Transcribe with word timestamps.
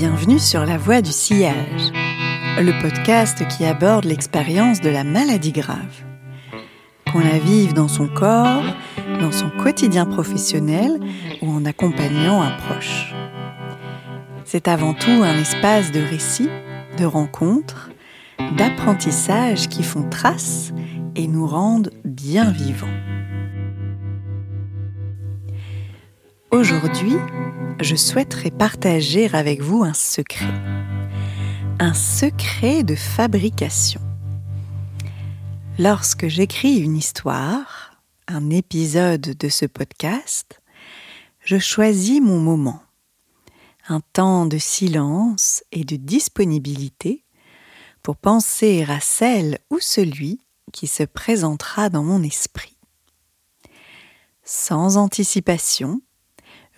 Bienvenue 0.00 0.38
sur 0.38 0.64
La 0.64 0.78
Voie 0.78 1.02
du 1.02 1.12
Sillage, 1.12 1.92
le 2.58 2.80
podcast 2.80 3.46
qui 3.48 3.66
aborde 3.66 4.06
l'expérience 4.06 4.80
de 4.80 4.88
la 4.88 5.04
maladie 5.04 5.52
grave. 5.52 6.04
Qu'on 7.12 7.18
la 7.18 7.38
vive 7.38 7.74
dans 7.74 7.86
son 7.86 8.08
corps, 8.08 8.64
dans 9.20 9.30
son 9.30 9.50
quotidien 9.50 10.06
professionnel 10.06 10.98
ou 11.42 11.50
en 11.50 11.66
accompagnant 11.66 12.40
un 12.40 12.52
proche. 12.52 13.14
C'est 14.46 14.68
avant 14.68 14.94
tout 14.94 15.10
un 15.22 15.36
espace 15.36 15.92
de 15.92 16.00
récits, 16.00 16.48
de 16.96 17.04
rencontres, 17.04 17.90
d'apprentissage 18.56 19.68
qui 19.68 19.82
font 19.82 20.08
trace 20.08 20.72
et 21.14 21.28
nous 21.28 21.46
rendent 21.46 21.90
bien 22.06 22.50
vivants. 22.50 22.88
Aujourd'hui, 26.52 27.14
je 27.80 27.94
souhaiterais 27.94 28.50
partager 28.50 29.32
avec 29.32 29.60
vous 29.60 29.84
un 29.84 29.94
secret. 29.94 30.52
Un 31.78 31.94
secret 31.94 32.82
de 32.82 32.96
fabrication. 32.96 34.00
Lorsque 35.78 36.26
j'écris 36.26 36.78
une 36.78 36.96
histoire, 36.96 38.02
un 38.26 38.50
épisode 38.50 39.20
de 39.20 39.48
ce 39.48 39.64
podcast, 39.64 40.60
je 41.44 41.56
choisis 41.56 42.20
mon 42.20 42.40
moment, 42.40 42.82
un 43.88 44.00
temps 44.12 44.44
de 44.44 44.58
silence 44.58 45.62
et 45.70 45.84
de 45.84 45.94
disponibilité 45.94 47.22
pour 48.02 48.16
penser 48.16 48.84
à 48.88 48.98
celle 48.98 49.60
ou 49.70 49.78
celui 49.78 50.40
qui 50.72 50.88
se 50.88 51.04
présentera 51.04 51.90
dans 51.90 52.02
mon 52.02 52.24
esprit. 52.24 52.76
Sans 54.42 54.96
anticipation, 54.96 56.02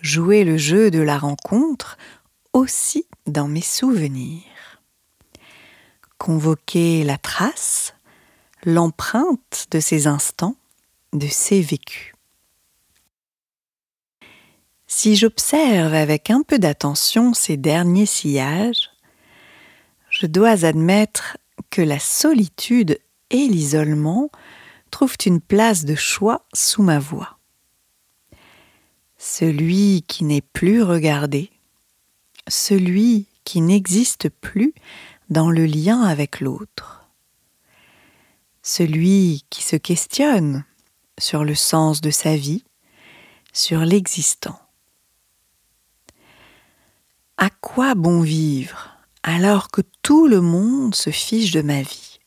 jouer 0.02 0.42
le 0.44 0.58
jeu 0.58 0.90
de 0.90 1.00
la 1.00 1.16
rencontre 1.16 1.96
aussi 2.52 3.06
dans 3.26 3.48
mes 3.48 3.62
souvenirs. 3.62 4.42
Convoquer 6.18 7.04
la 7.04 7.16
trace, 7.16 7.94
l'empreinte 8.64 9.66
de 9.70 9.80
ces 9.80 10.06
instants, 10.06 10.56
de 11.12 11.28
ces 11.28 11.62
vécus. 11.62 12.12
Si 14.86 15.16
j'observe 15.16 15.94
avec 15.94 16.30
un 16.30 16.42
peu 16.42 16.58
d'attention 16.58 17.32
ces 17.32 17.56
derniers 17.56 18.06
sillages, 18.06 18.90
je 20.10 20.26
dois 20.26 20.64
admettre 20.64 21.38
que 21.70 21.80
la 21.80 21.98
solitude 21.98 22.98
et 23.30 23.48
l'isolement 23.48 24.30
trouvent 24.90 25.16
une 25.24 25.40
place 25.40 25.86
de 25.86 25.94
choix 25.94 26.44
sous 26.52 26.82
ma 26.82 26.98
voix 26.98 27.38
celui 29.24 30.02
qui 30.08 30.24
n'est 30.24 30.42
plus 30.42 30.82
regardé, 30.82 31.52
celui 32.48 33.28
qui 33.44 33.60
n'existe 33.60 34.28
plus 34.28 34.74
dans 35.30 35.48
le 35.48 35.64
lien 35.64 36.02
avec 36.02 36.40
l'autre, 36.40 37.08
celui 38.62 39.44
qui 39.48 39.62
se 39.62 39.76
questionne 39.76 40.64
sur 41.20 41.44
le 41.44 41.54
sens 41.54 42.00
de 42.00 42.10
sa 42.10 42.34
vie, 42.34 42.64
sur 43.52 43.84
l'existant. 43.84 44.58
À 47.36 47.48
quoi 47.48 47.94
bon 47.94 48.22
vivre 48.22 48.90
alors 49.22 49.70
que 49.70 49.82
tout 50.02 50.26
le 50.26 50.40
monde 50.40 50.96
se 50.96 51.10
fiche 51.10 51.52
de 51.52 51.62
ma 51.62 51.82
vie? 51.82 52.18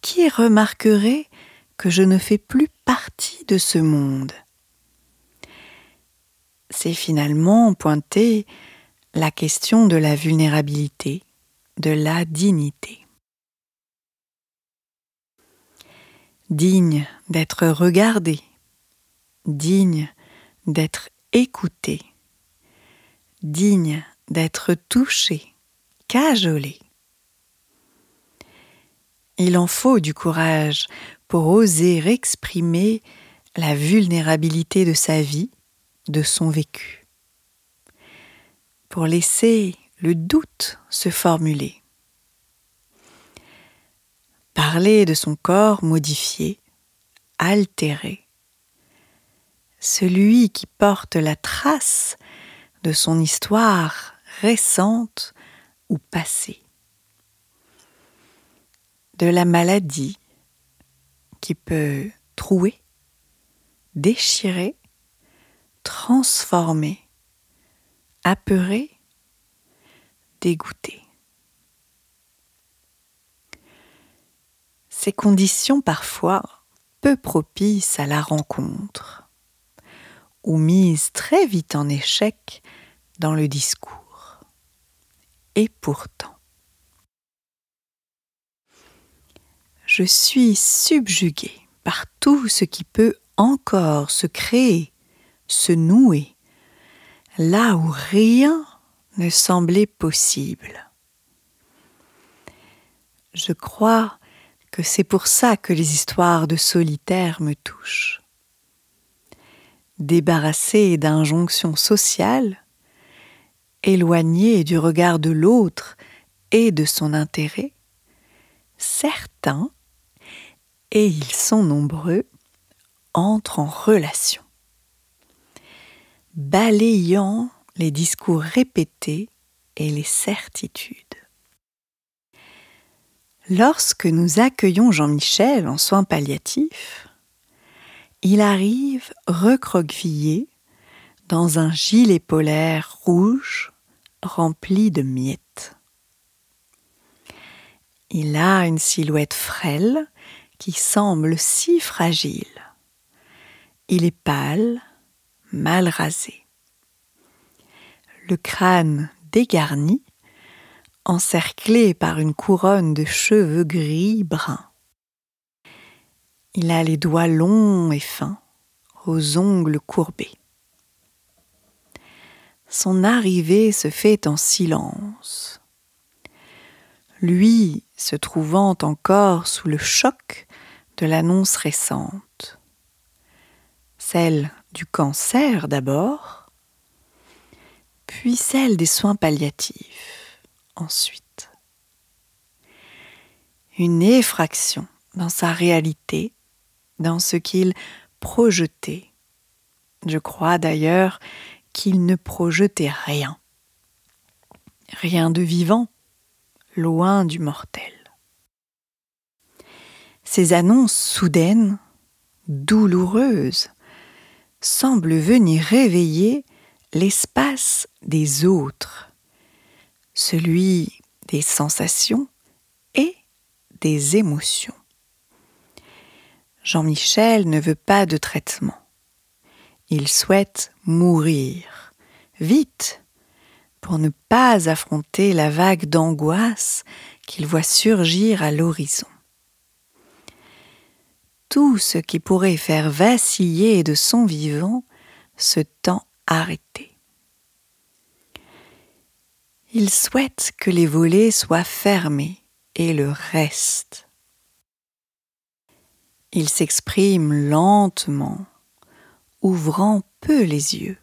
Qui 0.00 0.28
remarquerait 0.28 1.28
que 1.76 1.90
je 1.90 2.02
ne 2.02 2.18
fais 2.18 2.38
plus 2.38 2.68
partie 2.84 3.44
de 3.44 3.56
ce 3.56 3.78
monde? 3.78 4.32
C'est 6.74 6.94
finalement 6.94 7.74
pointer 7.74 8.46
la 9.14 9.30
question 9.30 9.86
de 9.86 9.96
la 9.96 10.16
vulnérabilité, 10.16 11.22
de 11.78 11.90
la 11.90 12.24
dignité. 12.24 13.06
Digne 16.50 17.06
d'être 17.28 17.66
regardé, 17.68 18.40
digne 19.46 20.12
d'être 20.66 21.08
écouté, 21.32 22.00
digne 23.42 24.04
d'être 24.30 24.74
touché, 24.88 25.54
cajolé. 26.08 26.78
Il 29.38 29.56
en 29.58 29.66
faut 29.66 30.00
du 30.00 30.14
courage 30.14 30.86
pour 31.28 31.46
oser 31.48 31.98
exprimer 32.08 33.02
la 33.56 33.74
vulnérabilité 33.74 34.84
de 34.84 34.92
sa 34.92 35.22
vie 35.22 35.50
de 36.08 36.22
son 36.22 36.50
vécu, 36.50 37.06
pour 38.88 39.06
laisser 39.06 39.76
le 39.98 40.14
doute 40.14 40.78
se 40.90 41.08
formuler. 41.08 41.82
Parler 44.52 45.04
de 45.04 45.14
son 45.14 45.34
corps 45.34 45.82
modifié, 45.82 46.60
altéré, 47.38 48.26
celui 49.80 50.50
qui 50.50 50.66
porte 50.66 51.16
la 51.16 51.36
trace 51.36 52.16
de 52.82 52.92
son 52.92 53.18
histoire 53.20 54.14
récente 54.40 55.34
ou 55.88 55.98
passée, 55.98 56.62
de 59.18 59.26
la 59.26 59.44
maladie 59.44 60.18
qui 61.40 61.54
peut 61.54 62.10
trouer, 62.36 62.80
déchirer 63.94 64.76
transformé, 65.84 67.08
apeuré, 68.24 68.90
dégoûté. 70.40 71.00
Ces 74.88 75.12
conditions 75.12 75.80
parfois 75.80 76.42
peu 77.00 77.16
propices 77.16 78.00
à 78.00 78.06
la 78.06 78.22
rencontre, 78.22 79.28
ou 80.42 80.56
mises 80.56 81.12
très 81.12 81.46
vite 81.46 81.76
en 81.76 81.88
échec 81.88 82.62
dans 83.18 83.34
le 83.34 83.46
discours. 83.46 84.40
Et 85.54 85.68
pourtant, 85.68 86.34
je 89.86 90.02
suis 90.02 90.56
subjuguée 90.56 91.60
par 91.84 92.06
tout 92.20 92.48
ce 92.48 92.64
qui 92.64 92.84
peut 92.84 93.14
encore 93.36 94.10
se 94.10 94.26
créer 94.26 94.93
se 95.54 95.72
nouer 95.72 96.34
là 97.38 97.76
où 97.76 97.90
rien 98.10 98.64
ne 99.16 99.30
semblait 99.30 99.86
possible. 99.86 100.90
Je 103.32 103.52
crois 103.52 104.18
que 104.70 104.82
c'est 104.82 105.04
pour 105.04 105.26
ça 105.26 105.56
que 105.56 105.72
les 105.72 105.94
histoires 105.94 106.46
de 106.46 106.56
solitaires 106.56 107.40
me 107.40 107.54
touchent. 107.54 108.22
Débarrassé 109.98 110.96
d'injonctions 110.96 111.76
sociales, 111.76 112.64
éloigné 113.82 114.64
du 114.64 114.78
regard 114.78 115.18
de 115.18 115.30
l'autre 115.30 115.96
et 116.50 116.72
de 116.72 116.84
son 116.84 117.14
intérêt, 117.14 117.72
certains, 118.78 119.70
et 120.90 121.06
ils 121.06 121.32
sont 121.32 121.62
nombreux, 121.62 122.24
entrent 123.12 123.60
en 123.60 123.66
relation 123.66 124.43
balayant 126.34 127.50
les 127.76 127.90
discours 127.90 128.40
répétés 128.40 129.28
et 129.76 129.90
les 129.90 130.04
certitudes. 130.04 130.96
Lorsque 133.50 134.06
nous 134.06 134.40
accueillons 134.40 134.90
Jean-Michel 134.90 135.68
en 135.68 135.78
soins 135.78 136.04
palliatifs, 136.04 137.08
il 138.22 138.40
arrive 138.40 139.12
recroquevillé 139.26 140.48
dans 141.28 141.58
un 141.58 141.70
gilet 141.70 142.20
polaire 142.20 142.96
rouge 143.02 143.72
rempli 144.22 144.90
de 144.90 145.02
miettes. 145.02 145.76
Il 148.10 148.36
a 148.36 148.66
une 148.66 148.78
silhouette 148.78 149.34
frêle 149.34 150.06
qui 150.58 150.72
semble 150.72 151.38
si 151.38 151.80
fragile. 151.80 152.46
Il 153.88 154.04
est 154.04 154.16
pâle, 154.16 154.80
mal 155.54 155.88
rasé. 155.88 156.46
Le 158.28 158.36
crâne 158.36 159.10
dégarni, 159.32 160.02
encerclé 161.04 161.94
par 161.94 162.18
une 162.18 162.34
couronne 162.34 162.94
de 162.94 163.04
cheveux 163.04 163.64
gris 163.64 164.24
bruns. 164.24 164.66
Il 166.54 166.70
a 166.70 166.82
les 166.82 166.96
doigts 166.96 167.26
longs 167.26 167.92
et 167.92 168.00
fins, 168.00 168.38
aux 169.06 169.38
ongles 169.38 169.80
courbés. 169.80 170.38
Son 172.68 173.04
arrivée 173.04 173.72
se 173.72 173.90
fait 173.90 174.26
en 174.26 174.36
silence. 174.36 175.60
Lui 177.20 177.84
se 177.96 178.16
trouvant 178.16 178.76
encore 178.82 179.46
sous 179.46 179.68
le 179.68 179.78
choc 179.78 180.46
de 180.96 181.06
l'annonce 181.06 181.56
récente, 181.56 182.58
celle 183.98 184.50
du 184.74 184.84
cancer 184.84 185.68
d'abord, 185.68 186.50
puis 188.06 188.34
celle 188.34 188.76
des 188.76 188.86
soins 188.86 189.14
palliatifs 189.14 190.40
ensuite. 190.74 191.48
Une 193.78 194.02
effraction 194.02 194.86
dans 195.14 195.28
sa 195.28 195.52
réalité, 195.52 196.32
dans 196.98 197.20
ce 197.20 197.36
qu'il 197.36 197.72
projetait. 198.18 199.12
Je 200.06 200.18
crois 200.18 200.58
d'ailleurs 200.58 201.20
qu'il 201.72 202.04
ne 202.04 202.16
projetait 202.16 202.92
rien. 203.04 203.38
Rien 204.92 205.30
de 205.30 205.42
vivant, 205.42 205.88
loin 206.76 207.24
du 207.24 207.38
mortel. 207.38 207.92
Ces 210.24 210.52
annonces 210.52 210.96
soudaines, 210.96 211.78
douloureuses, 212.48 213.68
semblent 214.64 215.16
venir 215.16 215.62
réveiller 215.62 216.44
l'espace 216.92 217.86
des 218.02 218.44
autres, 218.44 219.10
celui 220.14 221.00
des 221.28 221.42
sensations 221.42 222.28
et 222.94 223.14
des 223.80 224.16
émotions. 224.16 224.74
Jean-Michel 226.62 227.48
ne 227.48 227.60
veut 227.60 227.74
pas 227.74 228.06
de 228.06 228.16
traitement. 228.16 228.78
Il 229.90 230.08
souhaite 230.08 230.72
mourir, 230.86 231.92
vite, 232.40 233.02
pour 233.82 233.98
ne 233.98 234.08
pas 234.30 234.70
affronter 234.70 235.34
la 235.34 235.50
vague 235.50 235.84
d'angoisse 235.84 236.84
qu'il 237.26 237.46
voit 237.46 237.62
surgir 237.62 238.42
à 238.42 238.50
l'horizon. 238.50 239.06
Tout 241.54 241.78
ce 241.78 241.98
qui 241.98 242.18
pourrait 242.18 242.56
faire 242.56 242.90
vaciller 242.90 243.84
de 243.84 243.94
son 243.94 244.26
vivant 244.26 244.82
se 245.36 245.60
tend 245.60 246.04
arrêté. 246.26 246.98
Il 249.72 249.88
souhaite 249.88 250.50
que 250.58 250.72
les 250.72 250.88
volets 250.88 251.30
soient 251.30 251.62
fermés 251.62 252.42
et 252.74 252.92
le 252.92 253.08
reste. 253.08 254.08
Il 256.32 256.48
s'exprime 256.48 257.32
lentement, 257.32 258.46
ouvrant 259.40 260.02
peu 260.20 260.42
les 260.42 260.74
yeux. 260.74 260.98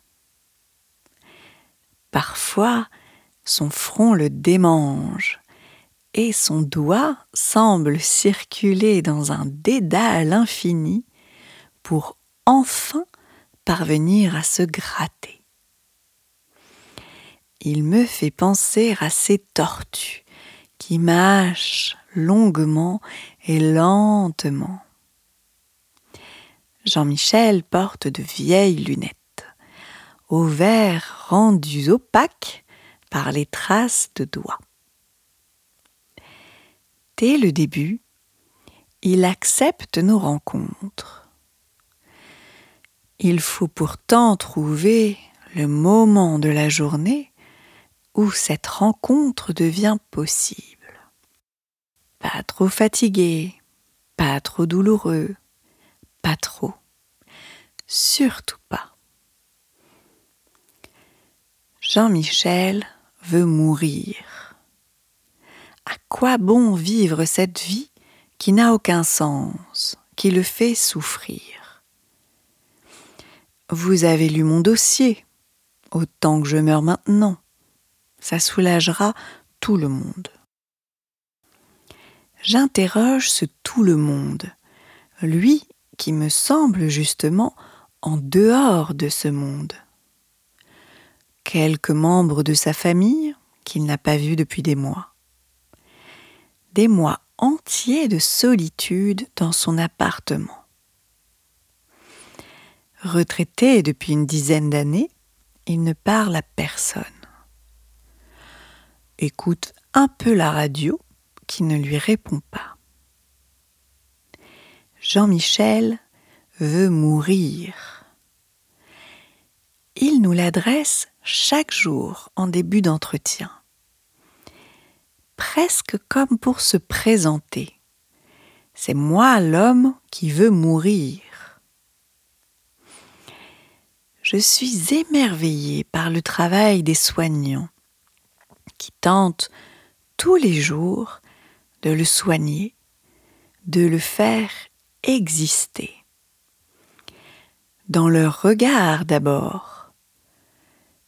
Parfois, 2.11 2.89
son 3.45 3.69
front 3.69 4.13
le 4.13 4.29
démange 4.29 5.39
et 6.13 6.33
son 6.33 6.61
doigt 6.61 7.17
semble 7.33 7.99
circuler 7.99 9.01
dans 9.01 9.31
un 9.31 9.45
dédale 9.45 10.33
infini 10.33 11.05
pour 11.83 12.17
enfin 12.45 13.05
parvenir 13.65 14.35
à 14.35 14.43
se 14.43 14.63
gratter. 14.63 15.41
Il 17.61 17.83
me 17.83 18.05
fait 18.05 18.31
penser 18.31 18.95
à 18.99 19.09
ces 19.09 19.37
tortues 19.37 20.25
qui 20.77 20.97
mâchent 20.97 21.95
longuement 22.15 23.01
et 23.45 23.59
lentement. 23.59 24.79
Jean-Michel 26.85 27.63
porte 27.63 28.07
de 28.07 28.23
vieilles 28.23 28.75
lunettes 28.75 29.15
aux 30.27 30.45
verres 30.45 31.27
rendus 31.29 31.89
opaques 31.89 32.65
par 33.11 33.31
les 33.31 33.45
traces 33.45 34.09
de 34.15 34.25
doigts. 34.25 34.59
Dès 37.21 37.37
le 37.37 37.51
début, 37.51 38.01
il 39.03 39.25
accepte 39.25 39.99
nos 39.99 40.17
rencontres. 40.17 41.29
Il 43.19 43.39
faut 43.39 43.67
pourtant 43.67 44.35
trouver 44.37 45.19
le 45.55 45.67
moment 45.67 46.39
de 46.39 46.49
la 46.49 46.67
journée 46.67 47.31
où 48.15 48.31
cette 48.31 48.65
rencontre 48.65 49.53
devient 49.53 49.97
possible. 50.09 50.99
Pas 52.17 52.41
trop 52.41 52.69
fatigué, 52.69 53.53
pas 54.17 54.41
trop 54.41 54.65
douloureux, 54.65 55.35
pas 56.23 56.37
trop, 56.37 56.73
surtout 57.85 58.57
pas. 58.67 58.95
Jean-Michel 61.81 62.83
veut 63.21 63.45
mourir. 63.45 64.15
Quoi 66.11 66.37
bon 66.37 66.75
vivre 66.75 67.23
cette 67.23 67.61
vie 67.61 67.89
qui 68.37 68.51
n'a 68.51 68.73
aucun 68.73 69.01
sens, 69.01 69.95
qui 70.17 70.29
le 70.29 70.43
fait 70.43 70.75
souffrir? 70.75 71.81
Vous 73.69 74.03
avez 74.03 74.27
lu 74.27 74.43
mon 74.43 74.59
dossier, 74.59 75.25
autant 75.89 76.41
que 76.41 76.49
je 76.49 76.57
meurs 76.57 76.81
maintenant. 76.81 77.37
Ça 78.19 78.39
soulagera 78.39 79.13
tout 79.61 79.77
le 79.77 79.87
monde. 79.87 80.27
J'interroge 82.43 83.29
ce 83.29 83.45
tout 83.63 83.81
le 83.81 83.95
monde, 83.95 84.51
lui 85.21 85.63
qui 85.97 86.11
me 86.11 86.27
semble 86.27 86.89
justement 86.89 87.55
en 88.01 88.17
dehors 88.17 88.93
de 88.93 89.07
ce 89.07 89.29
monde 89.29 89.73
quelques 91.45 91.89
membres 91.89 92.43
de 92.43 92.53
sa 92.53 92.73
famille 92.73 93.33
qu'il 93.63 93.85
n'a 93.85 93.97
pas 93.97 94.17
vus 94.17 94.35
depuis 94.35 94.61
des 94.61 94.75
mois. 94.75 95.10
Des 96.73 96.87
mois 96.87 97.21
entiers 97.37 98.07
de 98.07 98.19
solitude 98.19 99.27
dans 99.35 99.51
son 99.51 99.77
appartement. 99.77 100.65
Retraité 103.01 103.83
depuis 103.83 104.13
une 104.13 104.25
dizaine 104.25 104.69
d'années, 104.69 105.09
il 105.65 105.83
ne 105.83 105.93
parle 105.93 106.35
à 106.35 106.41
personne. 106.41 107.03
Écoute 109.17 109.73
un 109.93 110.07
peu 110.07 110.33
la 110.33 110.51
radio 110.51 110.99
qui 111.47 111.63
ne 111.63 111.77
lui 111.77 111.97
répond 111.97 112.41
pas. 112.51 112.77
Jean-Michel 114.99 115.99
veut 116.59 116.89
mourir. 116.89 118.05
Il 119.95 120.21
nous 120.21 120.31
l'adresse 120.31 121.07
chaque 121.23 121.73
jour 121.73 122.29
en 122.35 122.47
début 122.47 122.81
d'entretien, 122.81 123.51
presque 125.41 125.97
comme 126.07 126.37
pour 126.37 126.61
se 126.61 126.77
présenter. 126.77 127.73
C'est 128.75 128.93
moi 128.93 129.39
l'homme 129.39 129.95
qui 130.11 130.29
veut 130.29 130.51
mourir. 130.51 131.19
Je 134.21 134.37
suis 134.37 134.93
émerveillée 134.93 135.83
par 135.83 136.11
le 136.11 136.21
travail 136.21 136.83
des 136.83 136.93
soignants 136.93 137.69
qui 138.77 138.91
tentent 139.01 139.49
tous 140.15 140.35
les 140.35 140.61
jours 140.61 141.21
de 141.81 141.89
le 141.89 142.05
soigner, 142.05 142.75
de 143.65 143.81
le 143.81 143.97
faire 143.97 144.51
exister. 145.01 145.91
Dans 147.89 148.09
leur 148.09 148.43
regard 148.43 149.05
d'abord, 149.05 149.91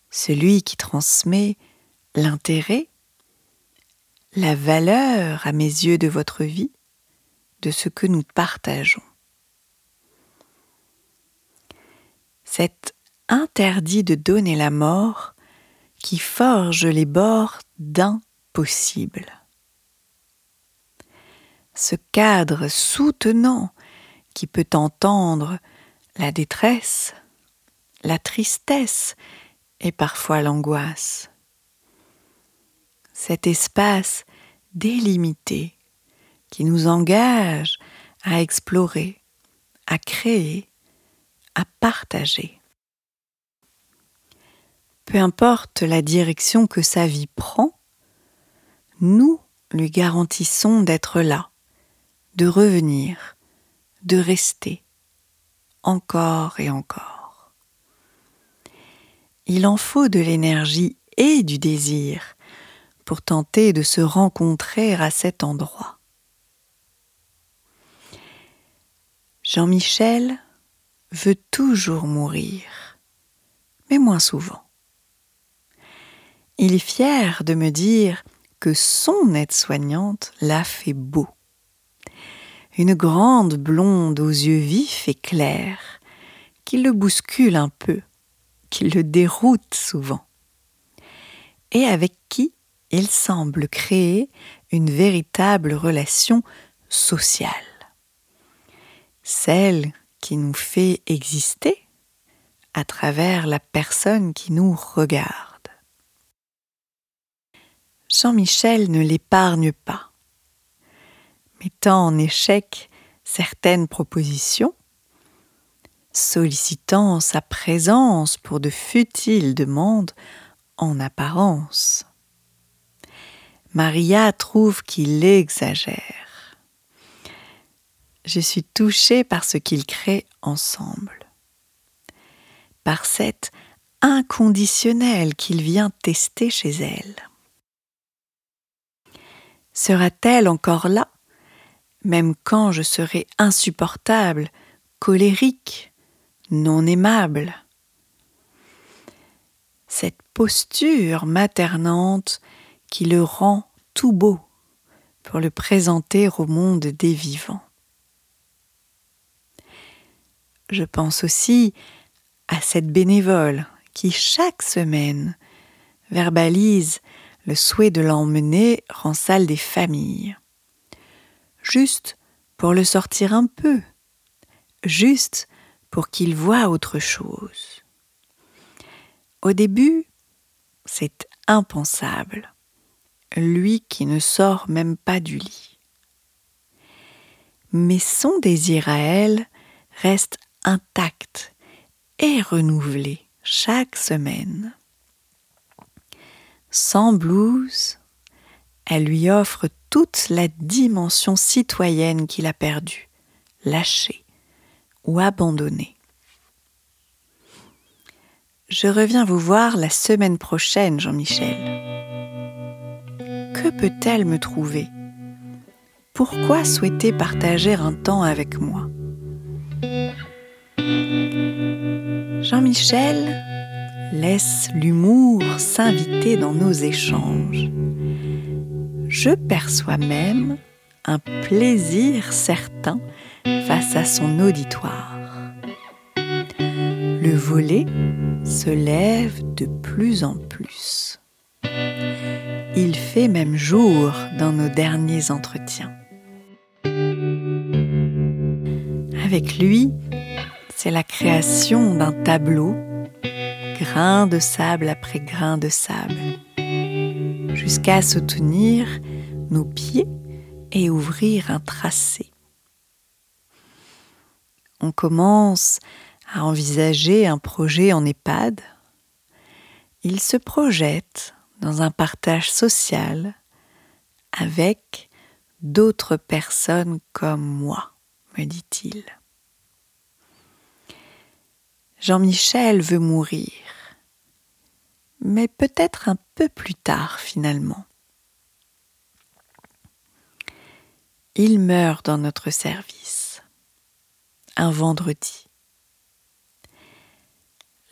celui 0.09 0.63
qui 0.63 0.75
transmet 0.75 1.55
l'intérêt, 2.15 2.89
la 4.35 4.55
valeur 4.55 5.45
à 5.45 5.51
mes 5.51 5.65
yeux 5.65 5.97
de 5.97 6.07
votre 6.07 6.43
vie, 6.43 6.71
de 7.61 7.71
ce 7.71 7.89
que 7.89 8.07
nous 8.07 8.23
partageons. 8.33 9.03
Cet 12.43 12.93
interdit 13.29 14.03
de 14.03 14.15
donner 14.15 14.55
la 14.55 14.69
mort 14.69 15.33
qui 15.97 16.17
forge 16.17 16.85
les 16.85 17.05
bords 17.05 17.59
d'impossible. 17.79 19.25
Ce 21.73 21.95
cadre 22.11 22.67
soutenant 22.67 23.71
qui 24.33 24.45
peut 24.47 24.67
entendre 24.73 25.57
la 26.17 26.31
détresse, 26.31 27.13
la 28.03 28.19
tristesse 28.19 29.15
et 29.79 29.91
parfois 29.91 30.41
l'angoisse. 30.41 31.32
Cet 33.13 33.47
espace 33.47 34.25
délimité 34.73 35.77
qui 36.49 36.65
nous 36.65 36.87
engage 36.87 37.77
à 38.23 38.41
explorer, 38.41 39.21
à 39.87 39.97
créer, 39.97 40.69
à 41.55 41.65
partager. 41.79 42.59
Peu 45.05 45.17
importe 45.17 45.81
la 45.81 46.01
direction 46.01 46.67
que 46.67 46.81
sa 46.81 47.07
vie 47.07 47.27
prend, 47.27 47.77
nous 49.01 49.39
lui 49.71 49.89
garantissons 49.89 50.81
d'être 50.81 51.21
là, 51.21 51.49
de 52.35 52.47
revenir, 52.47 53.37
de 54.03 54.17
rester, 54.17 54.83
encore 55.83 56.59
et 56.59 56.69
encore 56.69 57.23
il 59.45 59.67
en 59.67 59.77
faut 59.77 60.07
de 60.07 60.19
l'énergie 60.19 60.97
et 61.17 61.43
du 61.43 61.59
désir 61.59 62.35
pour 63.05 63.21
tenter 63.21 63.73
de 63.73 63.81
se 63.83 64.01
rencontrer 64.01 64.95
à 64.95 65.11
cet 65.11 65.43
endroit. 65.43 65.99
Jean-Michel 69.43 70.39
veut 71.11 71.35
toujours 71.51 72.07
mourir, 72.07 72.63
mais 73.89 73.99
moins 73.99 74.19
souvent. 74.19 74.63
il 76.57 76.73
est 76.73 76.79
fier 76.79 77.43
de 77.43 77.53
me 77.53 77.69
dire 77.69 78.23
que 78.59 78.73
son 78.73 79.33
aide-soignante 79.35 80.31
l'a 80.39 80.63
fait 80.63 80.93
beau. 80.93 81.27
Une 82.77 82.93
grande 82.93 83.55
blonde 83.55 84.21
aux 84.21 84.29
yeux 84.29 84.59
vifs 84.59 85.07
et 85.09 85.13
clairs, 85.13 85.99
qui 86.63 86.81
le 86.81 86.93
bouscule 86.93 87.57
un 87.57 87.69
peu, 87.69 88.01
qui 88.69 88.89
le 88.89 89.03
déroute 89.03 89.73
souvent, 89.73 90.25
et 91.71 91.83
avec 91.83 92.13
qui 92.29 92.53
il 92.93 93.09
semble 93.09 93.67
créer 93.67 94.29
une 94.71 94.91
véritable 94.91 95.73
relation 95.73 96.43
sociale. 96.89 97.49
Celle 99.23 99.91
qui 100.21 100.37
nous 100.37 100.53
fait 100.53 101.01
exister 101.07 101.87
à 102.75 102.85
travers 102.85 103.47
la 103.47 103.59
personne 103.59 104.33
qui 104.33 104.51
nous 104.51 104.75
regarde. 104.75 105.69
Jean-Michel 108.09 108.91
ne 108.91 109.01
l'épargne 109.01 109.71
pas. 109.71 110.11
Mettant 111.63 112.05
en 112.05 112.17
échec 112.19 112.91
certaines 113.23 113.87
propositions, 113.87 114.75
sollicitant 116.11 117.19
sa 117.19 117.41
présence 117.41 118.37
pour 118.37 118.59
de 118.59 118.69
futiles 118.69 119.55
demandes 119.55 120.11
en 120.77 120.99
apparence. 120.99 122.05
Maria 123.73 124.31
trouve 124.33 124.83
qu'il 124.83 125.23
exagère. 125.23 126.55
Je 128.23 128.39
suis 128.39 128.63
touchée 128.63 129.23
par 129.23 129.43
ce 129.43 129.57
qu'ils 129.57 129.85
créent 129.85 130.25
ensemble, 130.41 131.25
par 132.83 133.05
cette 133.05 133.51
inconditionnelle 134.01 135.33
qu'il 135.35 135.61
vient 135.61 135.89
tester 136.03 136.49
chez 136.49 136.69
elle. 136.69 137.15
Sera-t-elle 139.73 140.47
encore 140.47 140.87
là, 140.87 141.09
même 142.03 142.35
quand 142.43 142.71
je 142.71 142.83
serai 142.83 143.25
insupportable, 143.39 144.49
colérique, 144.99 145.91
non 146.51 146.85
aimable? 146.85 147.55
Cette 149.87 150.21
posture 150.33 151.25
maternante 151.25 152.39
qui 152.93 153.05
le 153.05 153.23
rend 153.23 153.67
tout 153.95 154.11
beau 154.11 154.39
pour 155.23 155.39
le 155.39 155.49
présenter 155.49 156.29
au 156.37 156.45
monde 156.45 156.85
des 156.85 157.15
vivants. 157.15 157.63
Je 160.69 160.83
pense 160.83 161.23
aussi 161.23 161.73
à 162.47 162.61
cette 162.61 162.91
bénévole 162.91 163.65
qui 163.95 164.11
chaque 164.11 164.61
semaine 164.61 165.35
verbalise 166.11 166.99
le 167.47 167.55
souhait 167.55 167.89
de 167.89 168.01
l'emmener 168.01 168.83
en 169.03 169.15
salle 169.15 169.47
des 169.47 169.57
familles. 169.57 170.37
Juste 171.63 172.19
pour 172.57 172.75
le 172.75 172.83
sortir 172.83 173.33
un 173.33 173.47
peu, 173.47 173.81
juste 174.83 175.47
pour 175.89 176.09
qu'il 176.09 176.35
voie 176.35 176.69
autre 176.69 176.99
chose. 176.99 177.81
Au 179.41 179.53
début, 179.53 180.05
c'est 180.85 181.27
impensable, 181.47 182.52
lui 183.41 183.81
qui 183.89 184.05
ne 184.05 184.19
sort 184.19 184.65
même 184.69 184.97
pas 184.97 185.19
du 185.19 185.37
lit. 185.37 185.77
Mais 187.71 187.99
son 187.99 188.39
désir 188.39 188.89
à 188.89 188.97
elle 188.97 189.47
reste 190.01 190.37
intact 190.63 191.53
et 192.19 192.41
renouvelé 192.41 193.21
chaque 193.43 193.95
semaine. 193.95 194.73
Sans 196.69 197.13
blouse, 197.13 197.97
elle 198.85 199.05
lui 199.05 199.29
offre 199.29 199.67
toute 199.89 200.29
la 200.29 200.47
dimension 200.47 201.35
citoyenne 201.35 202.27
qu'il 202.27 202.45
a 202.47 202.53
perdue, 202.53 203.09
lâchée 203.65 204.23
ou 205.03 205.19
abandonnée. 205.19 205.95
Je 208.69 208.87
reviens 208.87 209.25
vous 209.25 209.37
voir 209.37 209.77
la 209.77 209.89
semaine 209.89 210.39
prochaine, 210.39 210.99
Jean-Michel. 210.99 211.92
Peut-elle 213.71 214.25
me 214.25 214.39
trouver? 214.39 214.87
Pourquoi 216.13 216.63
souhaiter 216.63 217.11
partager 217.11 217.73
un 217.73 217.93
temps 217.93 218.21
avec 218.21 218.59
moi? 218.59 218.89
Jean-Michel 222.41 223.43
laisse 224.13 224.69
l'humour 224.75 225.41
s'inviter 225.57 226.37
dans 226.37 226.53
nos 226.53 226.71
échanges. 226.71 227.69
Je 229.07 229.31
perçois 229.31 229.97
même 229.97 230.57
un 231.05 231.19
plaisir 231.19 232.31
certain 232.31 232.99
face 233.67 233.95
à 233.95 234.05
son 234.05 234.39
auditoire. 234.39 235.19
Le 236.17 237.35
volet 237.35 237.85
se 238.43 238.69
lève 238.69 239.41
de 239.55 239.65
plus 239.65 240.23
en 240.23 240.35
plus. 240.35 241.02
Il 242.75 242.95
fait 242.95 243.27
même 243.27 243.55
jour 243.55 244.11
dans 244.39 244.51
nos 244.51 244.67
derniers 244.67 245.29
entretiens. 245.29 245.93
Avec 249.23 249.59
lui, 249.59 249.91
c'est 250.75 250.89
la 250.89 251.03
création 251.03 251.93
d'un 251.93 252.11
tableau 252.11 252.75
grain 253.79 254.25
de 254.25 254.39
sable 254.39 254.89
après 254.89 255.19
grain 255.19 255.59
de 255.59 255.69
sable, 255.69 256.17
jusqu'à 257.53 258.01
soutenir 258.01 258.87
nos 259.51 259.65
pieds 259.65 260.07
et 260.71 260.89
ouvrir 260.89 261.51
un 261.51 261.59
tracé. 261.59 262.31
On 264.81 264.91
commence 264.91 265.79
à 266.33 266.43
envisager 266.43 267.27
un 267.27 267.37
projet 267.37 267.93
en 267.93 268.03
EHPAD. 268.03 268.61
Il 270.01 270.19
se 270.19 270.37
projette 270.37 271.35
dans 271.63 271.81
un 271.81 271.91
partage 271.91 272.51
social 272.51 273.35
avec 274.33 275.09
d'autres 275.61 276.17
personnes 276.17 276.99
comme 277.13 277.45
moi, 277.45 277.93
me 278.37 278.43
dit-il. 278.43 279.05
Jean-Michel 282.01 282.81
veut 282.81 282.99
mourir, 282.99 283.53
mais 285.21 285.47
peut-être 285.47 286.09
un 286.09 286.17
peu 286.35 286.49
plus 286.49 286.75
tard 286.75 287.21
finalement. 287.21 287.85
Il 291.35 291.59
meurt 291.59 292.05
dans 292.05 292.17
notre 292.17 292.49
service, 292.49 293.41
un 294.57 294.69
vendredi. 294.69 295.47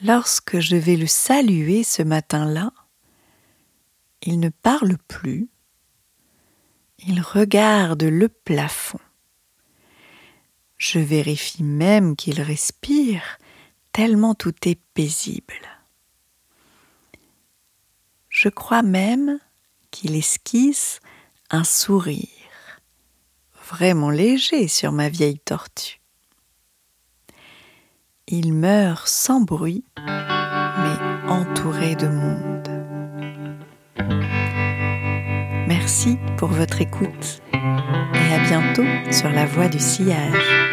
Lorsque 0.03 0.59
je 0.59 0.75
vais 0.75 0.97
le 0.97 1.07
saluer 1.07 1.85
ce 1.85 2.01
matin-là, 2.01 2.73
il 4.23 4.39
ne 4.39 4.49
parle 4.49 4.97
plus, 5.07 5.49
il 6.99 7.21
regarde 7.21 8.03
le 8.03 8.29
plafond. 8.29 8.99
Je 10.77 10.99
vérifie 10.99 11.63
même 11.63 12.15
qu'il 12.15 12.41
respire 12.41 13.37
tellement 13.91 14.35
tout 14.35 14.55
est 14.67 14.79
paisible. 14.93 15.59
Je 18.29 18.49
crois 18.49 18.81
même 18.81 19.39
qu'il 19.91 20.15
esquisse 20.15 20.99
un 21.49 21.63
sourire, 21.63 22.27
vraiment 23.69 24.09
léger 24.09 24.67
sur 24.67 24.91
ma 24.91 25.09
vieille 25.09 25.39
tortue. 25.39 25.99
Il 28.27 28.53
meurt 28.53 29.07
sans 29.07 29.41
bruit, 29.41 29.83
mais 29.97 31.29
entouré 31.29 31.95
de 31.95 32.07
monde. 32.07 32.50
Merci 35.91 36.17
pour 36.37 36.47
votre 36.47 36.79
écoute 36.79 37.41
et 37.53 38.33
à 38.33 38.39
bientôt 38.47 38.85
sur 39.11 39.29
la 39.29 39.45
voie 39.45 39.67
du 39.67 39.77
sillage. 39.77 40.70